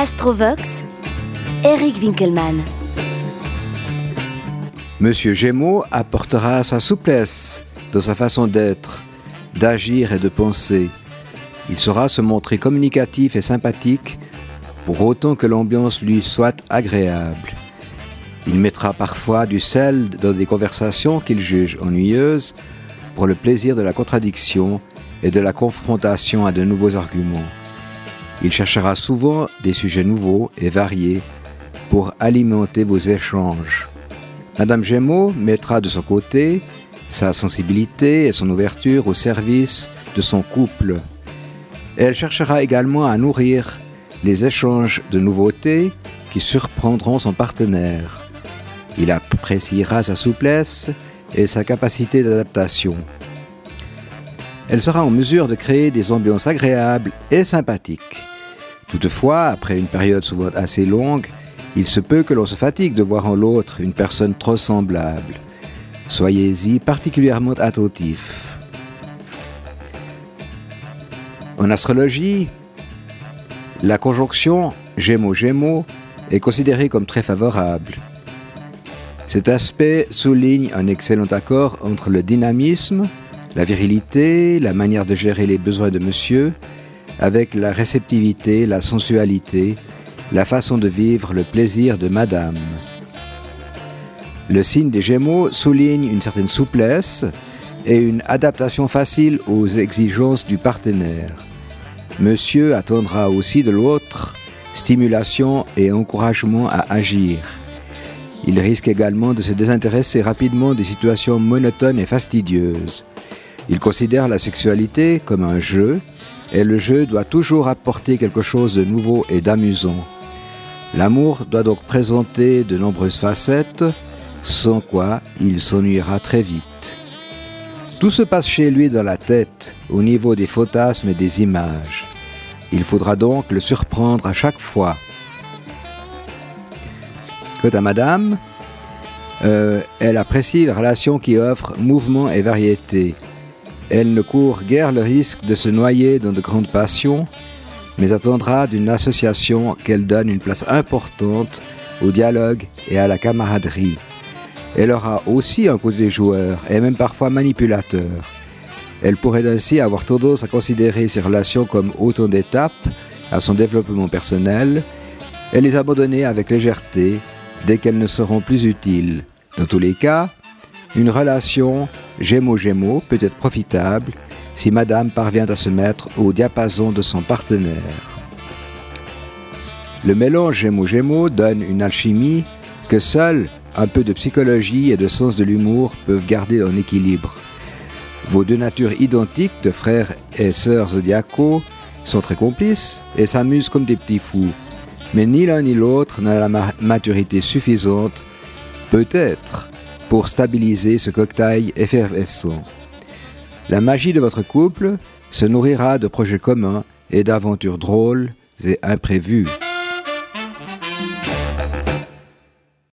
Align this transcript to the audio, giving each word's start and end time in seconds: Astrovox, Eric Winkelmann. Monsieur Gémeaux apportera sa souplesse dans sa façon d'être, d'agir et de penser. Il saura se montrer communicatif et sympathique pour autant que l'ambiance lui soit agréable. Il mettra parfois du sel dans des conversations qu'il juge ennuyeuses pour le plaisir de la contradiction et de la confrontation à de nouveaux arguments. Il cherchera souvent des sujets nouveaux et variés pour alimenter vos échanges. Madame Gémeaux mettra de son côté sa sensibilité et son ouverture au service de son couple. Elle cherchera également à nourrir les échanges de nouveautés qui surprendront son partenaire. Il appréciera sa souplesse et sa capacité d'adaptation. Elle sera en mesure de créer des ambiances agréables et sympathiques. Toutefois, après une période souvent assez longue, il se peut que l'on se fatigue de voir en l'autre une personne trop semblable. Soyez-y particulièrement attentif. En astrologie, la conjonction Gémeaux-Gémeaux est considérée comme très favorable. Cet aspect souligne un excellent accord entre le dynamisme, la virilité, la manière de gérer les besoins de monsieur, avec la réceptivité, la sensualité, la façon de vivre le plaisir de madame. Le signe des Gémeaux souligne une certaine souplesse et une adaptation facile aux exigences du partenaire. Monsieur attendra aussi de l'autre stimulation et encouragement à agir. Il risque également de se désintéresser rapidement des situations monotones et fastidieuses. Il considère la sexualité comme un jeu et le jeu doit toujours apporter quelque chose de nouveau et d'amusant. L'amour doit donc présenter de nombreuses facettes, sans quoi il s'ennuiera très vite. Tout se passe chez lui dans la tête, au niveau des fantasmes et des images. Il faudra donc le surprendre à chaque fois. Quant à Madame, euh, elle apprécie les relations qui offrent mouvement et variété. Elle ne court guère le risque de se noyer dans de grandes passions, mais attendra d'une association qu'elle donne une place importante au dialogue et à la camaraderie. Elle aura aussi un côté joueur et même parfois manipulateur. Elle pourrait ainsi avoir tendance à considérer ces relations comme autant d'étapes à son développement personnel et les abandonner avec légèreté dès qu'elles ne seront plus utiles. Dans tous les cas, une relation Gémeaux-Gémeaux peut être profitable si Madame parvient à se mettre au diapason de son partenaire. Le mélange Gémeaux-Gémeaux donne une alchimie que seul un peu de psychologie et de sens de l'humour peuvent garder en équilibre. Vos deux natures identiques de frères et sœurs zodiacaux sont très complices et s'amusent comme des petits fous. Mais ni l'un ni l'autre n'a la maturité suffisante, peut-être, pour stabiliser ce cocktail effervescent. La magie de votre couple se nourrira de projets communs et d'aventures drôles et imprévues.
Astrovox, 0.00 0.82
Eric 1.62 1.98
Winkelmann. 2.00 2.62
Monsieur 4.98 5.34
Gémeaux 5.34 5.84
apportera 5.90 6.64
sa 6.64 6.80
souplesse 6.80 7.66
dans 7.92 8.00
sa 8.00 8.14
façon 8.14 8.46
d'être, 8.46 9.02
d'agir 9.58 10.14
et 10.14 10.18
de 10.18 10.30
penser. 10.30 10.88
Il 11.68 11.78
saura 11.78 12.08
se 12.08 12.22
montrer 12.22 12.56
communicatif 12.56 13.36
et 13.36 13.42
sympathique 13.42 14.18
pour 14.86 15.02
autant 15.02 15.34
que 15.34 15.46
l'ambiance 15.46 16.00
lui 16.00 16.22
soit 16.22 16.56
agréable. 16.70 17.52
Il 18.46 18.54
mettra 18.54 18.94
parfois 18.94 19.44
du 19.44 19.60
sel 19.60 20.08
dans 20.08 20.32
des 20.32 20.46
conversations 20.46 21.20
qu'il 21.20 21.40
juge 21.40 21.76
ennuyeuses 21.78 22.54
pour 23.16 23.26
le 23.26 23.34
plaisir 23.34 23.76
de 23.76 23.82
la 23.82 23.92
contradiction 23.92 24.80
et 25.22 25.30
de 25.30 25.40
la 25.40 25.52
confrontation 25.52 26.46
à 26.46 26.52
de 26.52 26.64
nouveaux 26.64 26.96
arguments. 26.96 27.44
Il 28.42 28.52
cherchera 28.52 28.94
souvent 28.94 29.48
des 29.62 29.72
sujets 29.72 30.04
nouveaux 30.04 30.50
et 30.56 30.70
variés 30.70 31.20
pour 31.90 32.14
alimenter 32.20 32.84
vos 32.84 32.98
échanges. 32.98 33.88
Madame 34.58 34.84
Gémeaux 34.84 35.32
mettra 35.36 35.80
de 35.80 35.88
son 35.88 36.02
côté 36.02 36.62
sa 37.10 37.32
sensibilité 37.32 38.26
et 38.26 38.32
son 38.32 38.48
ouverture 38.48 39.08
au 39.08 39.14
service 39.14 39.90
de 40.16 40.20
son 40.20 40.42
couple. 40.42 40.96
Elle 41.96 42.14
cherchera 42.14 42.62
également 42.62 43.06
à 43.06 43.18
nourrir 43.18 43.78
les 44.24 44.44
échanges 44.44 45.02
de 45.10 45.18
nouveautés 45.18 45.92
qui 46.32 46.40
surprendront 46.40 47.18
son 47.18 47.32
partenaire. 47.32 48.22
Il 48.96 49.10
appréciera 49.10 50.02
sa 50.02 50.16
souplesse 50.16 50.90
et 51.34 51.46
sa 51.46 51.64
capacité 51.64 52.22
d'adaptation. 52.22 52.96
Elle 54.72 54.80
sera 54.80 55.04
en 55.04 55.10
mesure 55.10 55.48
de 55.48 55.56
créer 55.56 55.90
des 55.90 56.12
ambiances 56.12 56.46
agréables 56.46 57.10
et 57.32 57.42
sympathiques. 57.42 58.22
Toutefois, 58.86 59.48
après 59.48 59.76
une 59.76 59.88
période 59.88 60.24
souvent 60.24 60.50
assez 60.54 60.86
longue, 60.86 61.26
il 61.74 61.88
se 61.88 61.98
peut 61.98 62.22
que 62.22 62.34
l'on 62.34 62.46
se 62.46 62.54
fatigue 62.54 62.94
de 62.94 63.02
voir 63.02 63.26
en 63.26 63.34
l'autre 63.34 63.80
une 63.80 63.92
personne 63.92 64.32
trop 64.34 64.56
semblable. 64.56 65.34
Soyez-y 66.06 66.78
particulièrement 66.78 67.54
attentif. 67.54 68.58
En 71.58 71.68
astrologie, 71.70 72.48
la 73.82 73.98
conjonction 73.98 74.72
Gémeaux-Gémeaux 74.96 75.84
est 76.30 76.40
considérée 76.40 76.88
comme 76.88 77.06
très 77.06 77.22
favorable. 77.22 77.96
Cet 79.26 79.48
aspect 79.48 80.06
souligne 80.10 80.70
un 80.74 80.86
excellent 80.86 81.26
accord 81.26 81.78
entre 81.82 82.08
le 82.08 82.22
dynamisme, 82.22 83.08
la 83.56 83.64
virilité, 83.64 84.60
la 84.60 84.74
manière 84.74 85.04
de 85.04 85.14
gérer 85.14 85.46
les 85.46 85.58
besoins 85.58 85.90
de 85.90 85.98
monsieur, 85.98 86.52
avec 87.18 87.54
la 87.54 87.72
réceptivité, 87.72 88.66
la 88.66 88.80
sensualité, 88.80 89.74
la 90.32 90.44
façon 90.44 90.78
de 90.78 90.88
vivre 90.88 91.34
le 91.34 91.42
plaisir 91.42 91.98
de 91.98 92.08
madame. 92.08 92.58
Le 94.48 94.62
signe 94.62 94.90
des 94.90 95.02
Gémeaux 95.02 95.52
souligne 95.52 96.04
une 96.04 96.22
certaine 96.22 96.48
souplesse 96.48 97.24
et 97.86 97.96
une 97.96 98.22
adaptation 98.26 98.88
facile 98.88 99.38
aux 99.46 99.66
exigences 99.66 100.46
du 100.46 100.58
partenaire. 100.58 101.30
Monsieur 102.18 102.74
attendra 102.76 103.30
aussi 103.30 103.62
de 103.62 103.70
l'autre 103.70 104.34
stimulation 104.74 105.66
et 105.76 105.92
encouragement 105.92 106.68
à 106.68 106.84
agir. 106.92 107.38
Il 108.46 108.58
risque 108.58 108.88
également 108.88 109.34
de 109.34 109.42
se 109.42 109.52
désintéresser 109.52 110.22
rapidement 110.22 110.74
des 110.74 110.84
situations 110.84 111.38
monotones 111.38 111.98
et 111.98 112.06
fastidieuses. 112.06 113.04
Il 113.70 113.78
considère 113.78 114.26
la 114.26 114.38
sexualité 114.38 115.22
comme 115.24 115.44
un 115.44 115.60
jeu 115.60 116.00
et 116.52 116.64
le 116.64 116.76
jeu 116.76 117.06
doit 117.06 117.24
toujours 117.24 117.68
apporter 117.68 118.18
quelque 118.18 118.42
chose 118.42 118.74
de 118.74 118.84
nouveau 118.84 119.24
et 119.30 119.40
d'amusant. 119.40 120.04
L'amour 120.96 121.46
doit 121.48 121.62
donc 121.62 121.80
présenter 121.84 122.64
de 122.64 122.76
nombreuses 122.76 123.18
facettes, 123.18 123.84
sans 124.42 124.80
quoi 124.80 125.20
il 125.40 125.60
s'ennuiera 125.60 126.18
très 126.18 126.42
vite. 126.42 126.96
Tout 128.00 128.10
se 128.10 128.22
passe 128.22 128.48
chez 128.48 128.72
lui 128.72 128.90
dans 128.90 129.04
la 129.04 129.16
tête, 129.16 129.76
au 129.88 130.02
niveau 130.02 130.34
des 130.34 130.48
fantasmes 130.48 131.10
et 131.10 131.14
des 131.14 131.40
images. 131.40 132.04
Il 132.72 132.82
faudra 132.82 133.14
donc 133.14 133.52
le 133.52 133.60
surprendre 133.60 134.26
à 134.26 134.32
chaque 134.32 134.58
fois. 134.58 134.96
Quant 137.62 137.68
à 137.68 137.80
Madame, 137.80 138.36
euh, 139.44 139.80
elle 140.00 140.16
apprécie 140.16 140.66
les 140.66 140.72
relations 140.72 141.20
qui 141.20 141.36
offrent 141.36 141.74
mouvement 141.78 142.30
et 142.30 142.42
variété. 142.42 143.14
Elle 143.90 144.14
ne 144.14 144.22
court 144.22 144.62
guère 144.62 144.92
le 144.92 145.02
risque 145.02 145.44
de 145.44 145.56
se 145.56 145.68
noyer 145.68 146.20
dans 146.20 146.32
de 146.32 146.40
grandes 146.40 146.70
passions, 146.70 147.26
mais 147.98 148.12
attendra 148.12 148.68
d'une 148.68 148.88
association 148.88 149.76
qu'elle 149.84 150.06
donne 150.06 150.28
une 150.28 150.38
place 150.38 150.64
importante 150.68 151.60
au 152.00 152.12
dialogue 152.12 152.64
et 152.88 152.98
à 153.00 153.08
la 153.08 153.18
camaraderie. 153.18 153.98
Elle 154.76 154.92
aura 154.92 155.22
aussi 155.26 155.68
un 155.68 155.76
côté 155.76 156.08
joueur 156.08 156.60
et 156.70 156.80
même 156.80 156.94
parfois 156.94 157.30
manipulateur. 157.30 158.08
Elle 159.02 159.16
pourrait 159.16 159.46
ainsi 159.48 159.80
avoir 159.80 160.04
tendance 160.04 160.44
à 160.44 160.46
considérer 160.46 161.08
ces 161.08 161.20
relations 161.20 161.64
comme 161.64 161.92
autant 161.98 162.28
d'étapes 162.28 162.72
à 163.32 163.40
son 163.40 163.54
développement 163.54 164.08
personnel 164.08 164.84
et 165.52 165.60
les 165.60 165.74
abandonner 165.74 166.24
avec 166.24 166.50
légèreté 166.50 167.18
dès 167.66 167.78
qu'elles 167.78 167.98
ne 167.98 168.06
seront 168.06 168.40
plus 168.40 168.66
utiles. 168.66 169.24
Dans 169.58 169.64
tous 169.66 169.80
les 169.80 169.94
cas, 169.94 170.28
une 170.94 171.10
relation 171.10 171.88
Gémeaux-Gémeaux 172.20 173.02
peut 173.08 173.18
être 173.20 173.34
profitable 173.34 174.12
si 174.54 174.70
Madame 174.70 175.10
parvient 175.10 175.48
à 175.48 175.56
se 175.56 175.70
mettre 175.70 176.08
au 176.18 176.32
diapason 176.32 176.92
de 176.92 177.02
son 177.02 177.22
partenaire. 177.22 177.76
Le 180.04 180.14
mélange 180.14 180.58
Gémeaux-Gémeaux 180.58 181.30
donne 181.30 181.62
une 181.62 181.82
alchimie 181.82 182.44
que 182.88 182.98
seul 182.98 183.48
un 183.76 183.86
peu 183.86 184.04
de 184.04 184.12
psychologie 184.12 184.90
et 184.90 184.96
de 184.96 185.08
sens 185.08 185.36
de 185.36 185.44
l'humour 185.44 185.92
peuvent 186.06 186.26
garder 186.26 186.62
en 186.62 186.76
équilibre. 186.76 187.34
Vos 188.28 188.44
deux 188.44 188.56
natures 188.56 189.00
identiques 189.00 189.62
de 189.62 189.70
frères 189.70 190.12
et 190.36 190.52
sœurs 190.52 190.90
zodiacaux 190.90 191.62
sont 192.04 192.20
très 192.20 192.34
complices 192.34 193.02
et 193.16 193.26
s'amusent 193.26 193.68
comme 193.68 193.84
des 193.84 193.96
petits 193.96 194.18
fous. 194.18 194.52
Mais 195.14 195.26
ni 195.26 195.46
l'un 195.46 195.62
ni 195.62 195.74
l'autre 195.74 196.20
n'a 196.20 196.38
la 196.38 196.72
maturité 196.80 197.40
suffisante, 197.40 198.22
peut-être, 198.90 199.69
pour 200.10 200.26
stabiliser 200.26 200.98
ce 200.98 201.10
cocktail 201.10 201.72
effervescent. 201.76 202.64
La 203.68 203.80
magie 203.80 204.12
de 204.12 204.18
votre 204.18 204.42
couple 204.42 204.96
se 205.30 205.46
nourrira 205.46 205.98
de 205.98 206.08
projets 206.08 206.40
communs 206.40 206.82
et 207.12 207.22
d'aventures 207.22 207.78
drôles 207.78 208.32
et 208.64 208.80
imprévues. 208.82 209.46